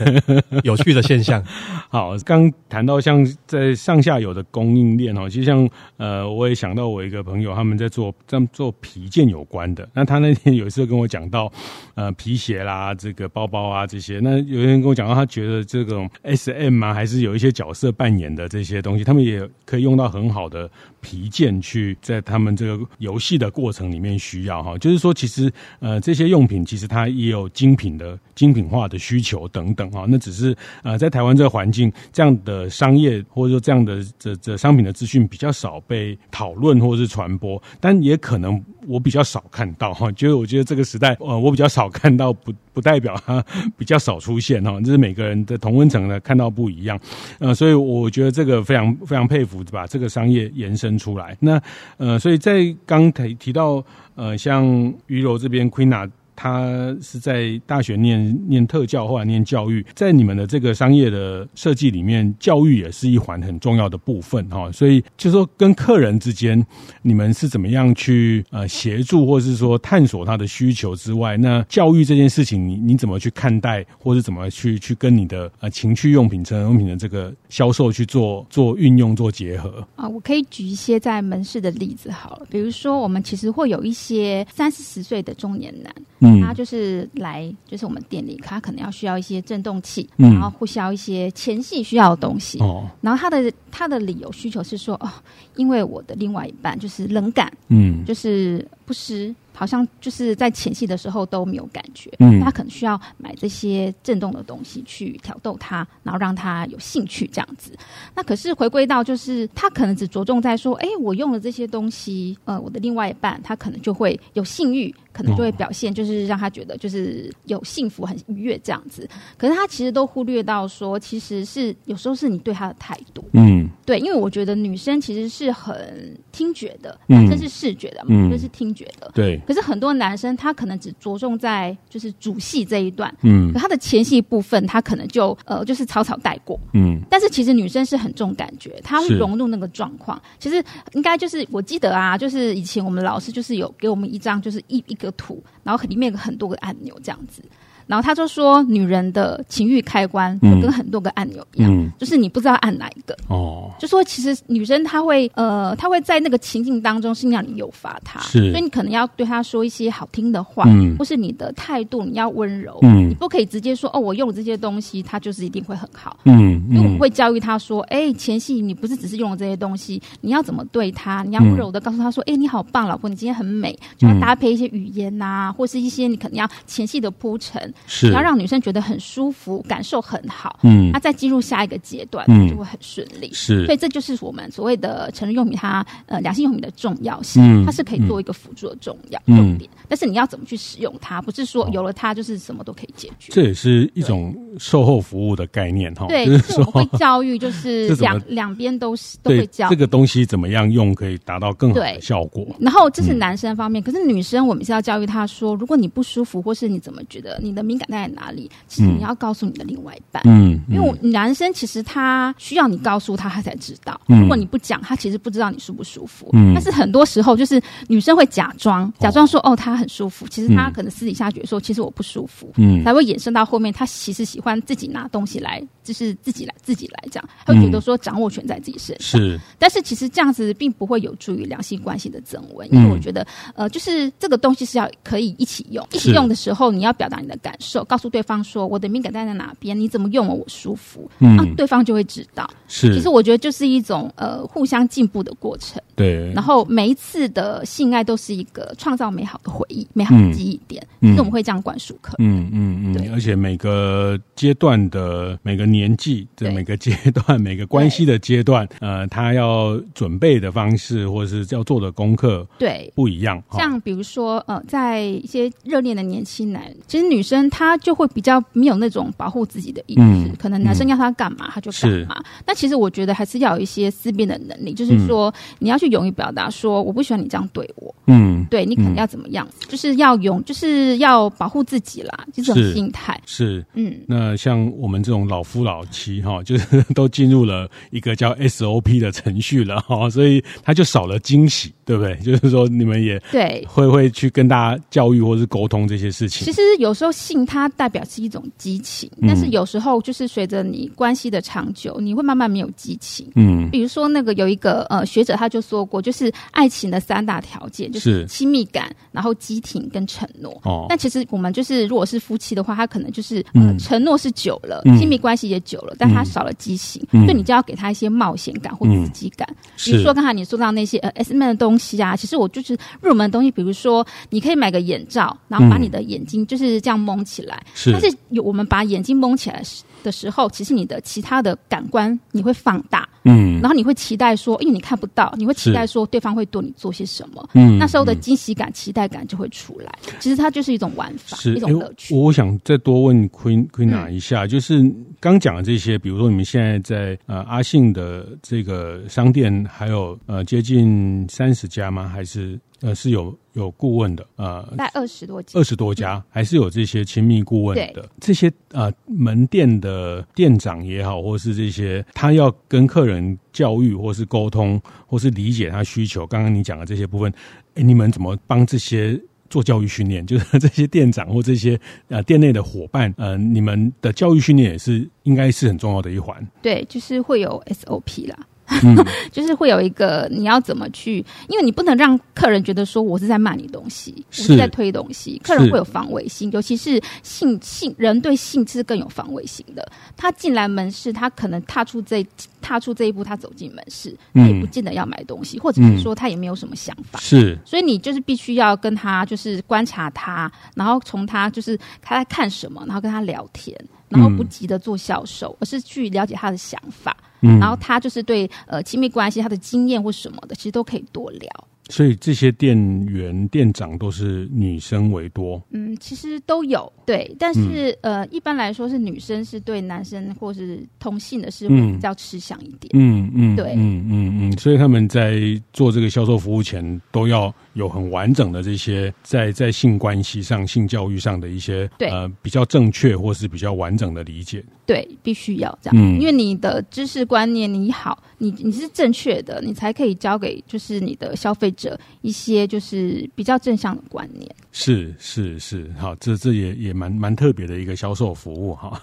[0.62, 1.42] 有趣的现象。
[1.90, 9.88] 好，刚谈到像在上下游的供应链哦，其实像呃，我也想到我一个朋友，他们在做这样做皮件有关的。
[9.92, 11.53] 那他那天有一次跟我讲到，
[11.94, 14.20] 呃，皮鞋啦，这个包包啊这些。
[14.23, 20.70] 那有人跟我讲到，他觉得这种 SM 啊，还是有一些角色扮演的这些东西，他们也可以用到很好的
[21.01, 24.79] 皮件去在他们这个游戏的过程里面需要哈。
[24.79, 43.45] 就是说，其实呃，这些用品其实它也有精品的精品化的需求等等啊，那只是呃，在台湾这个环境，这样的商业或者说这样的这这商品的资讯比较少被讨论或者是传播，但也可能我比较少看到哈，就是我觉得这个时代呃，我比较少看到，不 不代表它
[43.77, 46.97] 比较少出现哈，这是每个人的同温层呢看到不一样，
[47.41, 51.37] 呃，所以我觉得这个非常非常佩服把这个商业延伸出来。
[51.41, 51.61] 那
[51.97, 53.85] 呃，所以在刚提提到
[54.15, 54.65] 呃，像
[55.07, 56.09] 鱼楼这边 Queena。
[56.42, 64.72] 他是在大学念念特教，后来念教育，在你们的这个商业的设计里面，教育也是一环很重要的部分哈。
[64.72, 66.64] 所以就是说跟客人之间，
[67.03, 80.09] 你们是怎么样去呃协助，或是说探索他的需求之外，那教育这件事情，你你怎么去看待，或是怎么去去跟你的呃情趣用品、成人用品的这个销售去做做运用、做结合啊？
[80.09, 85.94] 我可以举一些在门市的例子好了，比如说我们其实会有一些三四十岁的中年男。
[86.40, 92.59] 他就是来，就是我们店里，他可能要需要一些震动器，嗯、然后会需要一些前戏需要的东西。
[92.61, 95.11] 哦，然后他的他的理由需求是说，哦，
[95.57, 99.35] 因为我的另外一半就是冷感，嗯，就是不湿。
[99.53, 107.73] 好像就是在前戏的时候都没有感觉，嗯，他可能需要买这些震动的东西去挑逗他，然后让他有兴趣这样子。
[108.15, 119.07] 那可是回归到就是他可能只着重在说，哎，我用了这些东西，呃，我的另外一半他可能就会有性欲，可可能就会表现就是让他觉得就是有幸福很愉悦这样子。
[119.37, 123.23] 可是他其实都忽略到说，其实是有时候是你对他的态度。
[123.33, 129.11] 嗯，对，因为我觉得女生其实是很听觉的，男生是视觉的，女生是听觉的。
[129.15, 129.39] 对。
[129.46, 137.00] 可是很多男生他可能只着重在就是主戏这一段，嗯，可他的前戏部分他可能就呃就是草草带过，嗯。
[137.11, 140.20] 但是其实女生是很重感觉，她会融入那个状况。
[140.38, 147.42] 其实应该就是我记得啊，就是以前我们老师就是有给我们一张就是一一个图，然后里面有很多个按钮这样子。
[147.90, 153.16] 然后他就说，女人的情欲开关就跟很多个按钮一样，嗯、就是你不知道按哪一个。
[153.26, 171.24] 哦，就说其实女生她会呃，她会在那个情境当中是让你诱发她，是，所以你可能要对她说一些好听的话，嗯、或是你的态度你要温柔，嗯，你不可以直接说哦，我用了这些东西，她就是一定会很好，嗯，因为我们会教育她说，哎，前戏你不是只是用了这些东西，你要怎么对她？
[171.24, 177.74] 你要温柔的告诉她说，哎，你好棒，老婆，你今天很美，就要搭配一些语言呐、啊，或是一些你可能要前戏的铺陈。
[177.87, 183.31] 是，你要让女生觉得很舒服，感受很好，嗯，那再进入下一个阶段，嗯，就会很顺利。
[183.33, 189.69] 是，所以这就是我们所谓的成人用品，它呃两性用品的重要性，嗯，它是可以做一个辅助的重要重点。
[189.88, 193.33] 但是你要怎么去使用它，不是说有了它就是什么都可以解决。
[193.33, 196.07] 这也是一种售后服务的概念哈。
[196.07, 202.47] 对，就是我们会教育，就 是两两边都是都会教这个东西怎么样用可以达到更好的效果。
[202.59, 208.51] 然后这是男生方面，可是女生我们是要教育他说，如果你不舒服，或是你怎么觉得你的敏感在哪里？
[208.67, 214.01] 其实你要告诉你的另外一半，嗯，因为我男生其实他需要你告诉他，他才知道。
[214.07, 216.29] 如果你不讲，他其实不知道你舒不舒服。
[216.33, 229.21] 嗯，但是很多时候就是女生会假装，假装说哦，他很舒服，其实他可能私底下觉得说，其实我不舒服，嗯，才会衍生到后面，他其实喜欢自己拿东西来，就是自己来自己来这样，他会觉得说掌握权在自己身上。
[229.21, 238.67] 是，但是其实这样子并不会有助于两性关系的增温，因为我觉得呃，就是这个东西是要可以一起用，一起用的时候，你要表达你的感受，告诉对方说。
[238.67, 239.79] 我的敏感带在哪边？
[239.79, 241.11] 你怎么用我我舒服？
[241.19, 242.49] 嗯，啊，对方就会知道。
[242.69, 245.83] 是，其实我觉得就是一种呃互相进步的过程。
[246.01, 250.85] 对，然后每一次的性爱都是一个创造美好的回忆、美好的记忆点。
[251.01, 252.27] 嗯，所以我们会这样灌输客人。
[252.27, 252.93] 嗯嗯嗯。
[252.95, 263.43] 对，而且每个阶段的每个年纪的每个阶段、每个关系的阶段，呃，他要准备的方式或者是要做的功课，对，不一样。
[263.53, 268.41] 像比如说呃，在一些热恋的年轻男，其实女生她就会比较。
[268.53, 272.23] 没有那种保护自己的意识，嗯、可能男生要她干嘛、嗯、他就干嘛。
[272.47, 277.94] 那其实我觉得还是要有一些思辨的能力，就是说、嗯、你要去勇于表达，说我不喜欢你这样对我。
[278.07, 283.64] 嗯，对你可能要怎么样，嗯、就是要勇，就是要保护自己啦，这种心态是。
[283.74, 292.16] 嗯，那像我们这种老夫老妻哈， 就是都进入了一个叫 SOP 的程序了哈，所以他就少了惊喜，对不对？
[292.16, 296.44] 就是说你们也对会会去跟大家教育或是沟通这些事情。
[296.44, 298.40] 其实有时候性它代表是一种。
[298.59, 303.26] 激情，但是有时候就是随着你关系的长久，你会慢慢没有激情。
[303.37, 308.27] 嗯，比如说那个有一个呃学者他就说过，就是爱情的三大条件就是。
[308.27, 310.59] 亲密感，然后激情跟承诺。
[310.64, 319.49] 哦，但其实我们就是如果是夫妻的话，他可能就是呃承诺是久了，亲密关系也久了，但他少了激情，所以你就要给他一些冒险感或刺激感。
[319.85, 328.51] 比如说刚才你说到那些呃 SM 的东西啊，其实我就是入门的东西，比如说你可以买个眼罩，然后把你的眼睛就是这样蒙起来，是，但是有。
[328.51, 329.62] 我们把眼睛蒙起来
[330.03, 339.93] 的时候，其实你的其他的感官你会放大，嗯，然后你会期待说，因为你看不到，你会期待说对方会对你做些什么，嗯，那时候的惊喜感、期待感就会出来。
[340.19, 342.15] 其实它就是一种玩法，是一种乐趣。
[342.15, 344.83] 我想再多问 Queen Queen 哪一下，就是
[345.21, 352.09] 刚讲的这些，比如说你们现在在呃阿信的这个商店，还有呃接近三十家吗？
[352.09, 352.59] 还是？
[352.83, 358.09] 呃，是有有顾问的，呃，在二十多家，二十多家，还是有这些亲密顾问的。
[358.23, 366.27] 这些呃门店的店长也好，或是这些他要跟客人教育，或是沟通，或是理解他需求。
[366.27, 367.31] 刚刚你讲的这些部分，
[367.75, 370.25] 哎，你们怎么帮这些做教育训练？
[370.27, 376.47] 就是这些店长或这些呃店内的伙伴，呃，你们的教育训练也是应该是很重要的一环。
[376.63, 378.39] 对，就是会有 SOP 啦。
[378.83, 378.97] 嗯、
[379.33, 384.43] 就是会有一个你要怎么去，因为你不能让客人觉得说我是在卖你东西，是。
[384.43, 389.91] 我是在推东西，客人会有防卫心，尤其是性性人对性是更有防卫心的。
[390.17, 392.25] 他进来门市，他可能踏出这
[392.61, 397.19] 踏出这一步，他走进门市，他也不见得要买东西，嗯、或者是说他也没有什么想法。
[397.19, 403.77] 是，所以你就是必须要跟他就是观察他，然后从他就是他在看什么，然后跟他聊天，
[404.09, 407.17] 然后不急着做销售，而是去了解他的想法。
[407.42, 411.48] 嗯，然后他就是对呃亲密关系他的经验或什么的，其实都可以多聊。
[411.88, 415.61] 所以这些店员、店长都是女生为多。
[415.70, 422.90] 嗯，其实都有对，但是、嗯、呃，一般来说是女生是对男生或是同性的是会比较吃香一点。
[422.92, 425.40] 嗯嗯，对，嗯嗯嗯，所以他们在
[425.72, 434.65] 做这个销售服务前都要有很完整的这些在在性关系上、性教育上的一些对呃比较正确或是比较完整的理解。
[434.87, 444.51] 对，必须要这样，嗯、因为你的知识观念你好，你你是正确的，你才可以教给就是你的消费者一些就是比较正向的观念。
[444.73, 449.01] 是是是，好，这这也也蛮蛮特别的一个销售服务哈。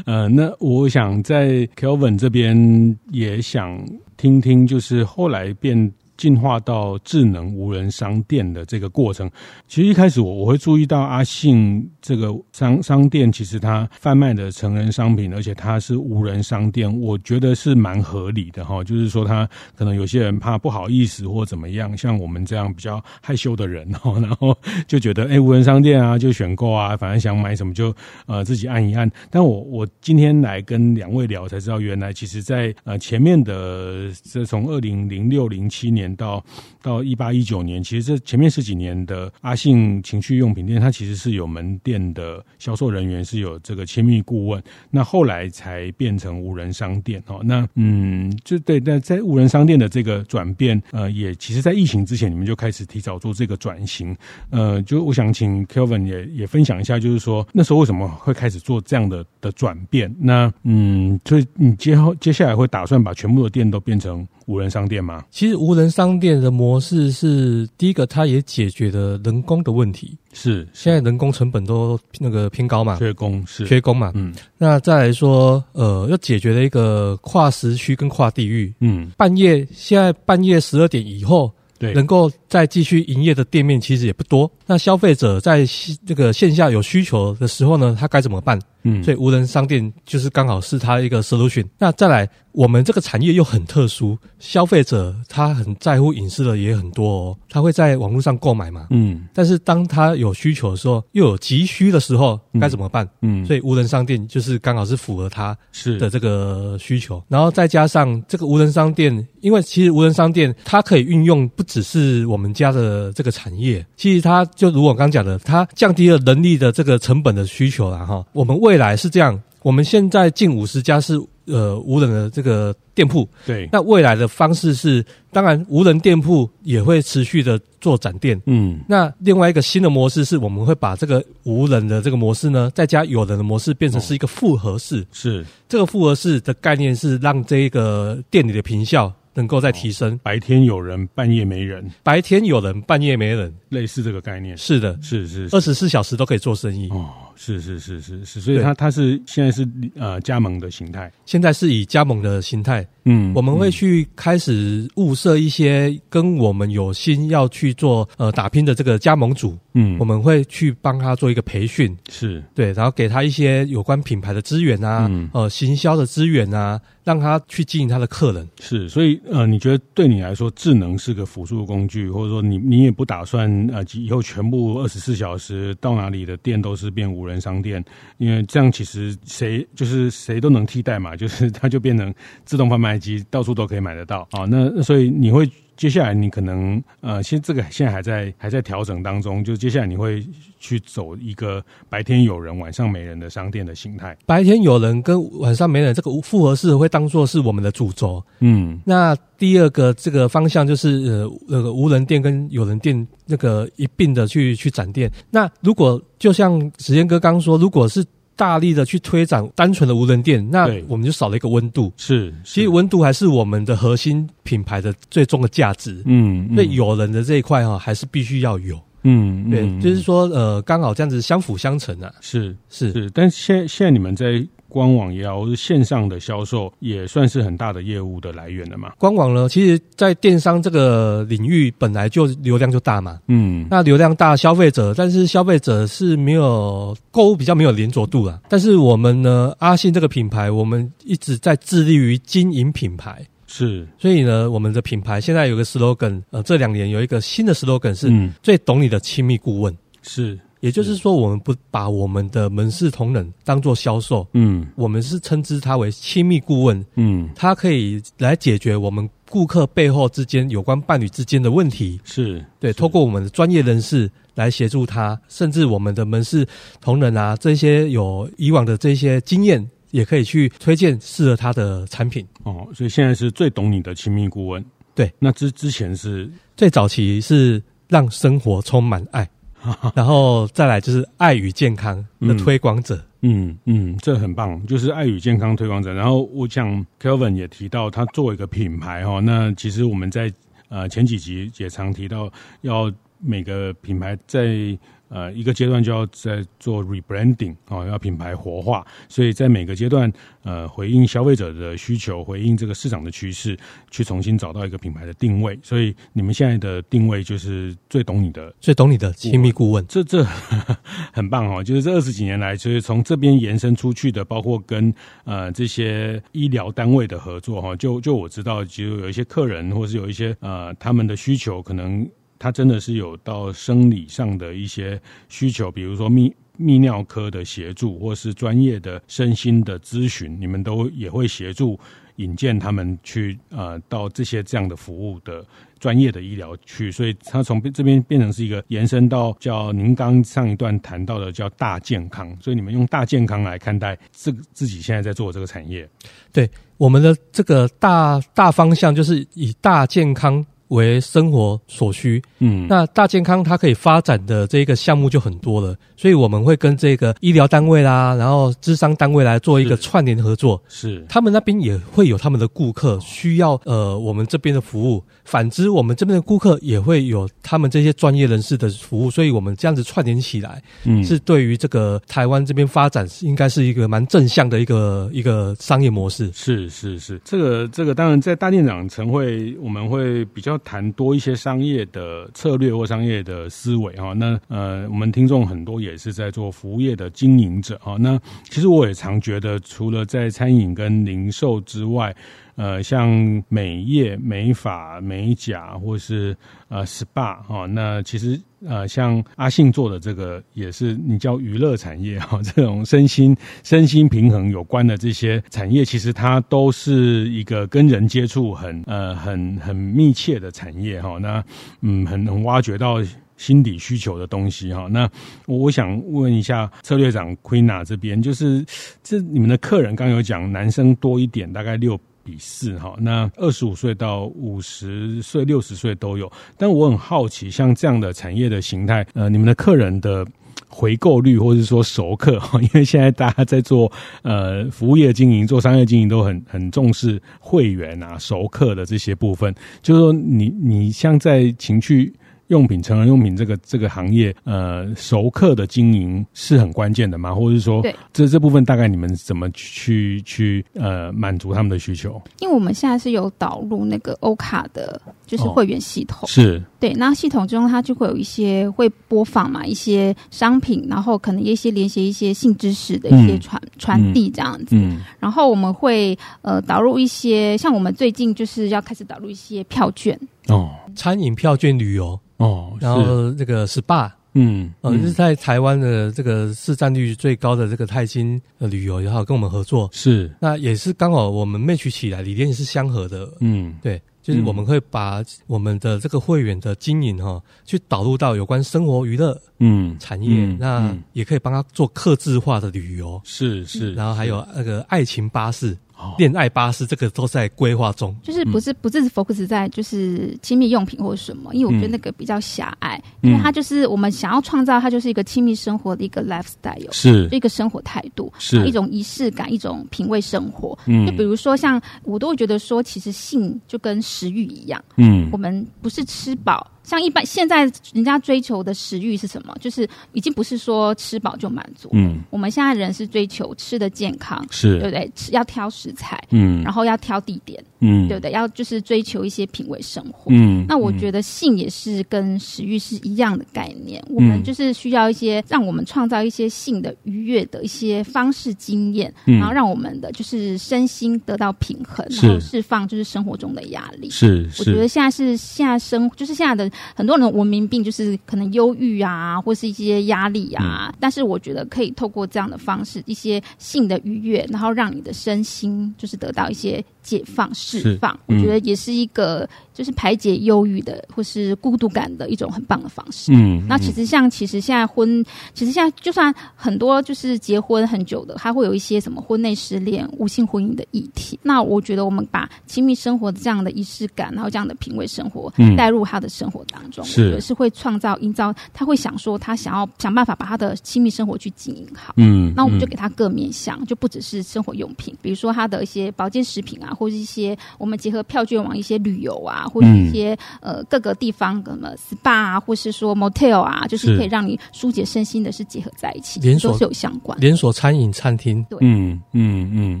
[0.06, 3.78] 呃，那我想在 Kelvin 这边也想
[4.16, 5.92] 听听，就是后来变。
[6.16, 9.30] 进化到智能无人商店的这个过程，
[9.68, 18.82] 其实一开始我我会注意到阿信这个商商店，其实它贩卖的成人商品，而且它是无人商店，我觉得是蛮合理的哈。
[18.82, 27.94] 就是说，他可能有些人怕不好意思或怎么样，像我们这样比较害羞的人哈， 然后就觉得哎、无人商店啊，就选购啊，反正想买什么就
[28.26, 29.10] 呃自己按一按。
[29.30, 36.05] 但我我今天来跟两位聊，才知道原来其实在呃前面的这从二零零六零七年。
[36.14, 36.44] 到
[36.82, 44.62] 到一八一九年，其实这前面十几年的阿信情趣用品店，它其实是有门店的销售人员，是有这个亲密顾问。
[44.90, 47.40] 那后来才变成无人商店哦。
[47.44, 54.16] 那嗯，就对，那在无人商店的这个转变，呃，也其实，在疫情之前，你们就开始提早做这个转型。
[54.50, 60.14] 呃，就我想请 Kelvin 也也分享一下，就是说那时候为什么会开始做这样的的转变？
[60.18, 65.24] 那嗯，所以你接后接下来会打算把全部的店都变成无人商店吗？
[65.30, 70.16] 其实无人商店的模式是第一个，它也解决了人工的问题。
[70.32, 74.12] 是，是现在人工成本都那个偏高嘛，缺工是缺工嘛。
[74.14, 78.72] 嗯，那再来说，呃，又解决了一个跨时区跟跨地域。
[78.80, 84.50] 嗯，半夜现在半夜十二点以后，对，能够再继续营业的店面其实也不多。
[84.66, 85.64] 那消费者在
[86.06, 88.60] 这个线下有需求的时候呢，他该怎么办？
[88.84, 91.66] 嗯，所以无人商店就是刚好是他一个 solution。
[91.78, 92.28] 那再来。
[92.56, 103.06] 我们这个产业又很特殊，消费者他很在乎隐私的也很多哦，他会在网络上购买嘛，嗯，但是当他有需求的时候，又有急需的时候，该怎么办？
[103.20, 118.24] 嗯，所以无人商店就是刚好是符合他是的这个需求，然后再加上这个无人商店，因为其实无人商店它可以运用不只是我们家的这个产业，其实它就如我刚讲的，它降低了人力的这个成本的需求了哈。
[118.32, 121.20] 我们未来是这样，我们现在近五十家是。
[121.46, 135.46] 呃，无人的这个店铺，对，那未来的方式是，当然无人店铺也会持续的做展店，嗯，那另外一个新的模式是，我们会把这个无人的这个模式呢，再加有人的模式，变成是一个复合式，哦、是。
[135.68, 146.88] 这个复合式的概念是让这一个店里的坪效能够再提升，哦，白天有人，半夜没人，白天有人，半夜没人，类似这个概念，是的，是是，二十四小时都可以做生意。
[146.90, 147.08] 哦。
[147.36, 162.42] 是是是是是，所以它它是现在是呃加盟的形态，现在是以加盟的形态，嗯，我们会去开始物色一些跟我们有心要去做呃打拼的这个加盟主，嗯，我们会去帮他做一个培训，是。
[162.54, 177.25] 对，然后给他一些有关品牌的资源啊，嗯、呃行销的资源啊，让他去经营他的客人，是，所以呃你觉得对你来说智能是个辅助工具，或者说你你也不打算呃以后全部二十四小时到哪里的店都是变无。
[177.26, 177.84] 人商店，
[178.18, 184.44] 因为这样其实谁就是谁都能替代嘛， 就是它就变成自动贩卖机，到处都可以买得到啊。
[184.48, 185.50] 那所以你会。
[185.76, 190.26] 接下来你可能呃，现这个现在还在还在调整当中，就接下来你会
[190.58, 194.16] 去走一个白天有人晚上没人的商店的形态。
[194.24, 198.22] 白天有人跟晚上没人这个复合式会当做是我们的主轴。
[198.40, 205.10] 嗯，那第二个这个方向就是呃那个无人店跟有人店那个一并的去去展店。
[205.30, 208.02] 那如果就像时间哥刚刚说，如果是
[208.36, 211.92] 大力的去推展单纯的无人店，那我们就少了一个温度。
[211.96, 216.02] 是，其实温度还是我们的核心品牌的最终的价值。
[216.04, 218.78] 嗯，所以有人的这一块哈，还是必须要有。
[219.02, 222.12] 嗯，对，就是说呃，刚好这样子相辅相成啊。
[222.20, 224.46] 是是是，但现现在你们在。
[224.76, 228.92] 官网也好，或是线上的销售，也算是很大的业务的来源了嘛。
[228.98, 233.18] 官网呢，其实，在电商这个领域本来就流量就大嘛。
[233.26, 238.38] 嗯，那流量大，消费者，但是消费者是没有购物比较没有连着度啊。
[238.50, 243.88] 但是我们呢，阿信这个品牌，我们一直在致力于经营品牌，是。
[243.96, 248.12] 所以呢，我们的品牌现在有个 slogan，呃，这两年有一个新的 slogan 是
[248.42, 250.38] 最懂你的亲密顾问，是。
[250.60, 266.46] 也就是说，我们不把我们的门市同仁当做销售，嗯，我们是称之他为亲密顾问，嗯，他可以来解决我们顾顾客背后之间有关伴侣之间的问题，是对，透过我们的专业人士来协助他，甚至我们的门市
[266.80, 272.26] 同仁啊，这些有以往的这些经验，也可以去推荐适合他的产品。
[272.44, 274.64] 哦，所以现在是最懂你的亲密顾问。
[274.94, 276.30] 对，那之之前是？
[276.56, 279.28] 最早期是让生活充满爱，
[279.94, 283.02] 然后再来就是爱与健康的推广者。
[283.22, 285.92] 嗯嗯，这很棒，就是爱与健康推广者。
[285.92, 290.32] 然后我想 Kelvin 也提到，他作为一个品牌哈，那其实我们在
[290.68, 294.78] 呃前几集也常提到，要每个品牌在。
[295.08, 303.56] 呃，一个阶段就要在做 rebranding 啊、哦，要品牌活化，所以在每个阶段，呃，回应消费者的需求，回应这个市场的趋势，
[303.90, 305.56] 去重新找到一个品牌的定位。
[305.62, 310.24] 所以你们现在的定位就是最懂你的，最懂你的亲密顾问，这这
[311.14, 311.62] 很棒哦。
[311.62, 314.92] 就是这二十几年来，就是从这边延伸出去的，包括跟
[315.24, 322.08] 呃这些医疗单位的合作哈、哦，就就我知道，就有一些客人，或是有一些呃他们的需求可能。
[322.38, 331.78] 他真的是有到生理上的一些需求，比如说泌泌尿科的协助，或是专业的身心的咨询，你们都也会协助
[332.16, 335.44] 引荐他们去呃到这些这样的服务的
[335.78, 345.86] 专业的医疗去，所以他从这边变成是一个延伸到叫您刚上一段谈到的叫大健康，所以你们用大健康来看待这个自己现在在做这个产业。
[346.32, 350.44] 对，我们的这个大大方向就是以大健康。
[350.68, 380.55] 为生活所需，嗯，那大健康它可以发展的这个项目就很多了，所以我们会跟这个医疗单位啦，然后智商单位来做一个串联合作，是，是他们那边也会有他们的顾客需要呃我们这边的服务，反之我们这边的顾客也会有他们这些专业人士的服务，所以我们这样子串联起来，嗯，是对于这个台湾这边发展应该是一个蛮正向的一个一个商业模式，是是是，这个这个当然在大店长晨会我们会比较。
[380.58, 387.96] 谈多一些商业的策略或商业的思维哈，那呃，我们听众很多也是在做服务业的经营者哈。
[387.98, 392.14] 那其实我也常觉得，除了在餐饮跟零售之外，
[392.56, 393.10] 呃，像
[393.48, 396.36] 美业、美发、美甲，或是
[396.68, 411.18] 呃 SPA 哈，那其实呃，像阿信做的这个也是你叫娱乐产业哈， 这种身心身心平衡有关的这些产业，其实它都是一个跟人接触很呃很很密切的产业哈。
[411.18, 411.44] 那
[411.82, 412.96] 嗯，很能挖掘到
[413.36, 414.88] 心理需求的东西哈。
[414.90, 415.08] 那
[415.46, 418.64] 我想问一下策略长 Queena 这边，就是
[419.02, 422.00] 这你们的客人刚有讲男生多一点，大概六。
[422.26, 426.30] 比四哈，那二十五岁到五十岁、六十岁都有。
[426.58, 430.26] 但我很好奇，像这样的产业的形态，呃，你们的客人的
[430.68, 433.90] 回购率，或者说熟客，因为现在大家在做
[434.22, 439.54] 呃服务业经营、做商业经营，都很很重视会员啊、熟客的这些部分。
[439.80, 442.12] 就是说，你你像在情趣。
[442.48, 447.34] 用品、成人用品这个这个行业，呃，熟客的经营是很关键的吗？
[447.34, 452.20] 或者是说，对，这这部分大概你们怎么去去呃满足他们的需求？
[452.40, 456.62] 因为我们现在是有导入那个欧卡的，就是会员系统，哦、是。
[456.78, 456.92] 对。
[456.94, 464.76] 那系统中它就会有一些会播放嘛，一些商品，然后可能一些连接一些性知识的一些传传递这样子。
[464.76, 470.18] 嗯，然后我们会呃导入一些，像我们最近就是要开始导入一些票券。
[470.48, 472.18] 哦，餐饮票券、旅游。
[472.38, 495.76] 哦，然后这个 SPA，嗯，呃，是在台湾的这个市占率最高的这个泰兴的旅游，然后跟我们合作，是，那也是刚好我们 match 起来，理念是相合的，嗯，对，就是我们会把我们的这个会员的经营哈，去导入到有关生活娱乐嗯产业，那也可以帮他做客制化的旅游，是是，然后还有那个爱情巴士。
[496.18, 507.28] 恋爱巴士这个都在规划中，就是不是不是 focus 在就是亲密用品或者什么，因为我觉得那个比较狭隘，因为它就是我们想要创造，它就是一个亲密生活的一个 lifestyle，是。
[507.32, 508.66] 一个生活态度，是。
[508.66, 510.78] 一种仪式感，一种品味生活。
[510.86, 516.70] 嗯，就比如说像我都会觉得说，其实性就跟食欲一样，嗯，我们不是吃饱。
[516.86, 519.52] 像一般现在人家追求的食欲是什么？
[519.60, 521.90] 就是已经不是说吃饱就满足。
[521.92, 525.10] 嗯，我们现在人是追求吃的健康，是对不对？
[525.16, 528.30] 吃要挑食材，嗯，然后要挑地点，嗯，对不对？
[528.30, 530.30] 要就是追求一些品味生活。
[530.30, 534.00] 嗯，那我觉得性也是跟食欲是一样的概念。
[534.10, 544.08] 嗯，我们就是需要一些让我们创造一些性的愉悦的一些方式经验，嗯，然后让我们的就是身心得到平衡，然后释放就是生活中的压力。
[544.08, 546.70] 是，是，我觉得现在是现在生就是现在的。
[546.94, 550.88] 很多人的文明病就是可能忧郁啊，或是一些压力啊。
[550.90, 563.30] 嗯、但是我觉得可以透过这样的方式，一些性的愉悦，然后让你的身心就是得到一些解放、释放，嗯、我觉得也是一个就是排解忧郁的或是孤独感的一种很棒的方式。
[563.32, 571.38] 嗯，那其实像其实现在婚，其实现在就算很多就是结婚很久的，他会有一些什么婚内失恋、无性婚姻的议题。
[571.44, 578.52] 那我觉得我们把亲密生活的这样的仪式感，然后这样的品味生活，带入他的生活当中，是、嗯、是会创造、营造。
[578.74, 582.12] 他会想说，他想要想办法把他的亲密生活去经营好。
[582.16, 586.94] 嗯，那我们就给他各面向，就不只是生活用品，比如说他的一些保健食品啊。
[586.96, 597.38] 或是一些我们结合票券网一些旅游啊，或者一些、嗯、呃各个地方什么 SPA 啊，或是说 Motel 啊，就是可以让你疏解身心的，是结合在一起，连锁都是有相关。
[597.38, 600.00] 连锁餐饮餐厅，对，嗯嗯嗯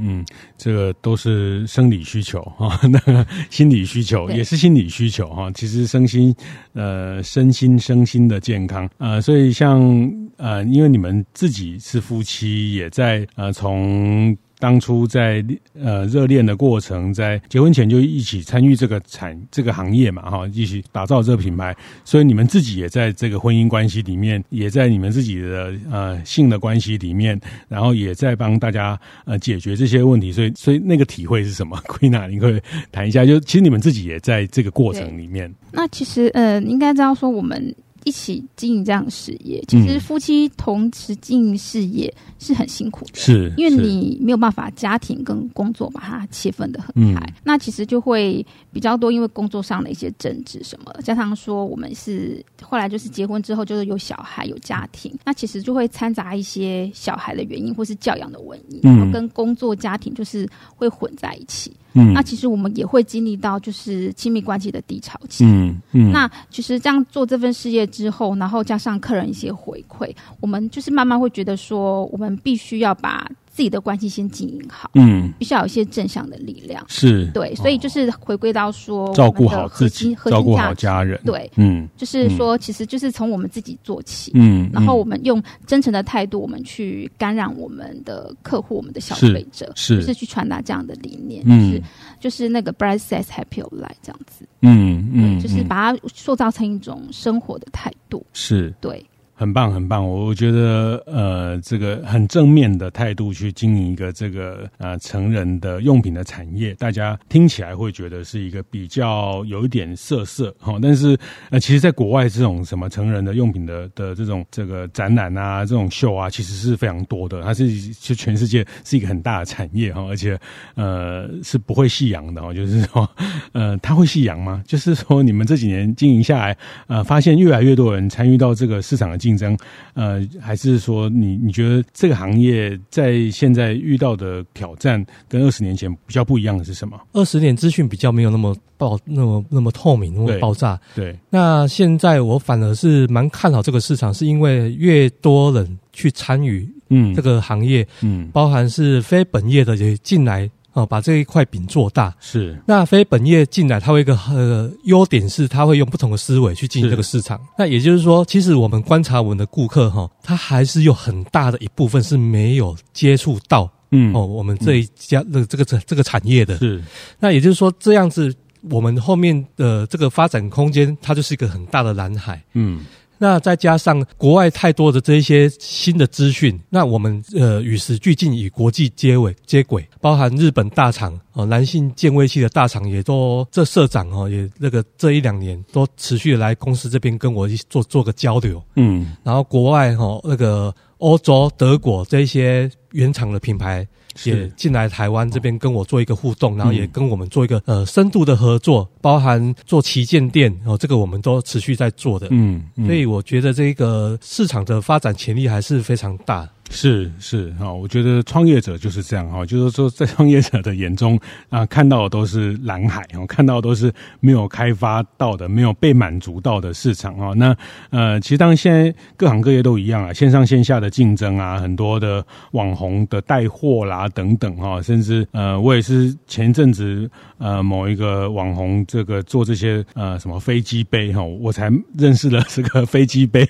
[0.00, 0.26] 嗯，
[0.56, 5.50] 这个都是生理需求 哈，那个心理需求也是心理需求哈。
[5.52, 6.34] 其实身心
[6.74, 9.80] 呃身心身心的健康呃，所以像
[10.36, 14.36] 呃，因为你们自己是夫妻，也在呃从。
[14.58, 15.44] 当初在
[15.74, 21.76] 呃热恋的过程，在结婚前就一起参与这个产这个行业嘛，哈，一起打造这个品牌。
[22.04, 27.38] 所以你们自己也在这个婚姻关系里面，也在你们自己的呃性的关系里面，
[27.68, 30.32] 然后也在帮大家呃解决这些问题。
[30.32, 33.24] 所以，所以那个体会是什么？Queena，你可以谈一下。
[33.26, 35.52] 就其实你们自己也在这个过程里面。
[35.72, 37.74] 那其实呃，应该知道说我们。
[38.04, 61.72] 一起经营这样的事业，其实夫妻同时经营事业是很辛苦的，是因为你没有办法家庭跟工作把它切分的很开，嗯、那其实就会比较多，因为工作上的一些争执什么，加上说我们是后来就是结婚之后就是有小孩有家庭，那其实就会掺杂一些小孩的原因或是教养的原因，然后跟工作家庭就是会混在一起。
[61.94, 65.44] 嗯，那其实我们也会经历到就是亲密关系的低潮期。
[65.44, 73.26] 嗯嗯，那其实这样做这份事业之后，然后加上客人一些回馈，我们就是慢慢会觉得说，我们必须要把。
[73.54, 77.24] 自己的关系先经营好，嗯，必须要有一些正向的力量，是。
[77.26, 91.70] 对，所以就是回归到说，照顾好自己，照顾好家人，对，嗯，就是说，其实就是从我们自己做起，嗯，然后我们用真诚的态度，我们去感染我们的客户，我们的消费者，是，就是去传达这样的理念，嗯。
[91.70, 91.82] 是
[92.18, 98.74] 就是那个 bright says Happy Life 这样子，嗯嗯，就是把它塑造成一种生活的态度，是。
[98.80, 99.04] 对。
[99.44, 100.02] 很棒，很棒！
[100.02, 110.78] 我我觉得，呃，这个很正面的态度去经营一个这个呃成人的用品的产业，大家听起来会觉得是一个比较有一点色色哈。
[110.80, 111.14] 但是，
[111.50, 117.42] 呃，其实，在国外这种什么成人的用品的的这种这个展览啊，这种秀啊，其实是非常多的。
[117.42, 117.68] 它是
[118.00, 120.40] 就全世界是一个很大的产业哈，而且
[120.74, 122.54] 呃是不会夕阳的哈。
[122.54, 123.06] 就是说，
[123.52, 124.62] 呃，它会夕阳吗？
[124.66, 129.18] 就是说，你们这几年经营下来，呃，发现越来越多人参与到这个市场的。
[129.24, 129.56] 竞争，
[129.94, 137.00] 呃，还是说你你觉得这个行业在现在遇到的挑战跟二十年前比较不一样的是什么？
[137.12, 140.78] 二十年资讯比较没有那么爆，那么那么透明，那么爆炸。
[140.94, 150.50] 对，对，那现在我反而是蛮看好这个市场，是因为越多人去参与，嗯，这个行业，嗯，嗯包含是非本业的也进来。
[150.74, 152.60] 哦，把这一块饼做大是。
[152.66, 157.40] 那非本业进来，它会一个呃优点是，它会用不同的思维去进行这个市场。
[157.56, 166.58] 那也就是说，其实我们观察我们的顾客哈，他还是有很大的一部分是没有接触到嗯哦我们这一家的这个这这个产业的。
[166.58, 166.82] 是。
[167.18, 168.34] 那也就是说，这样子
[168.68, 172.42] 我们后面的这个发展空间，它就是一个很大的蓝海。
[172.54, 172.84] 嗯。
[173.18, 193.86] 那再加上国外太多的这一些新的资讯，那我们呃与时俱进，与国际接轨接轨，包含日本大厂哦，男性健胃器的大厂也都这社长哦，也那个这一两年都持续来公司这边跟我一起做做个交流，嗯，然后国外哈那个欧洲德国这一些原厂的品牌。
[194.22, 206.48] 也进来台湾这边跟我做一个互动，然后也跟我们做一个呃深度的合作，包含做旗舰店哦，这个我们都持续在做的，嗯，所以我觉得这个市场的发展潜力还是非常大。
[206.70, 217.32] 是是哈，我觉得创业者就是这样哈，就是说在创业者的眼中啊，看到的都是蓝海，哦看到的都是没有开发到的、没有被满足到的市场啊。
[217.36, 217.54] 那
[217.90, 227.08] 呃，其实当然现在各行各业都一样啊，线上线下的竞争啊，很多的网红的带货啦等等哈，甚至呃，我也是前一阵子
[227.38, 233.46] 呃某一个网红这个做这些呃什么飞机杯哈，我才认识了这个飞机杯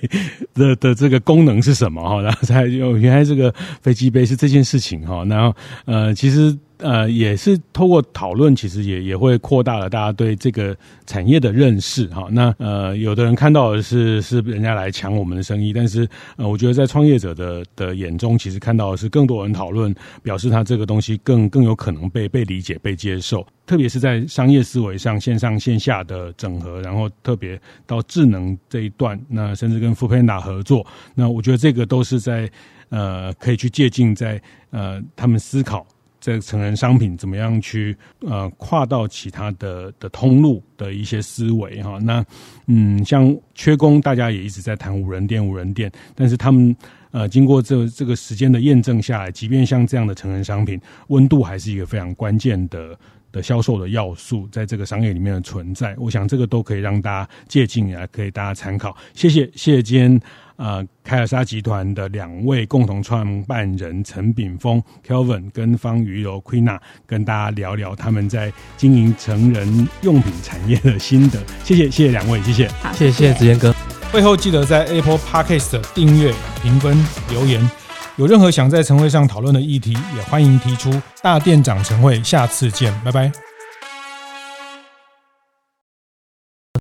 [0.52, 3.03] 的的这个功能是什么哈，然后才又。
[3.04, 3.52] 原来这个
[3.82, 10.76] 飞机杯是这件事情哈，然后呃，其实呃，也是透过讨论，其实也也会扩大了大家对这个
[11.06, 12.26] 产业的认识哈。
[12.30, 23.46] 那呃，有的人看到的是是人家来抢我们的生意，但是呃，我觉得在创业者的的眼中，其实看到的是更多人讨论，表示他这个东西更更有可能被被理解、被接受。
[23.66, 30.84] 特别是在商业思维上，线上线下的整合，然后特别到智能这一段，那甚至跟富拍打合作，
[31.14, 32.50] 那我觉得这个都是在
[32.94, 34.40] 呃可以去借鉴，在
[34.70, 35.84] 呃他们思考。
[36.24, 41.98] 这个成人商品怎么样去呃跨到其他的的通路的一些思维哈？
[42.00, 42.24] 那
[42.66, 46.74] 嗯，像缺工，大家也一直在谈无人店，无人店，但是他们
[47.10, 52.98] 呃经过这这个时间的验证下来，即便像这样的成人商品，温度还是一个非常关键的
[53.30, 58.96] 的销售的要素，在这个商业里面的存在，我想这个都可以让大家借鉴啊，可以大家参考。
[59.12, 60.20] 谢谢，谢谢今天。
[60.56, 71.40] 呃，凯尔莎集团的两位共同创办人陈炳峰 Kelvin 跟方瑜柔 Queena 跟大家聊聊他们在经营成人用品产业的心得。
[71.64, 72.68] 谢谢，谢谢两位，谢谢。
[72.80, 73.74] 好，谢谢子彦哥。
[74.12, 76.32] 会后记得在 Apple Podcast 订阅、
[76.62, 76.96] 评分、
[77.30, 77.68] 留言。
[78.16, 81.02] 有任何想在晨会上讨论的议题，也欢迎提出。
[81.20, 83.53] 大店长晨会，下次见，拜拜。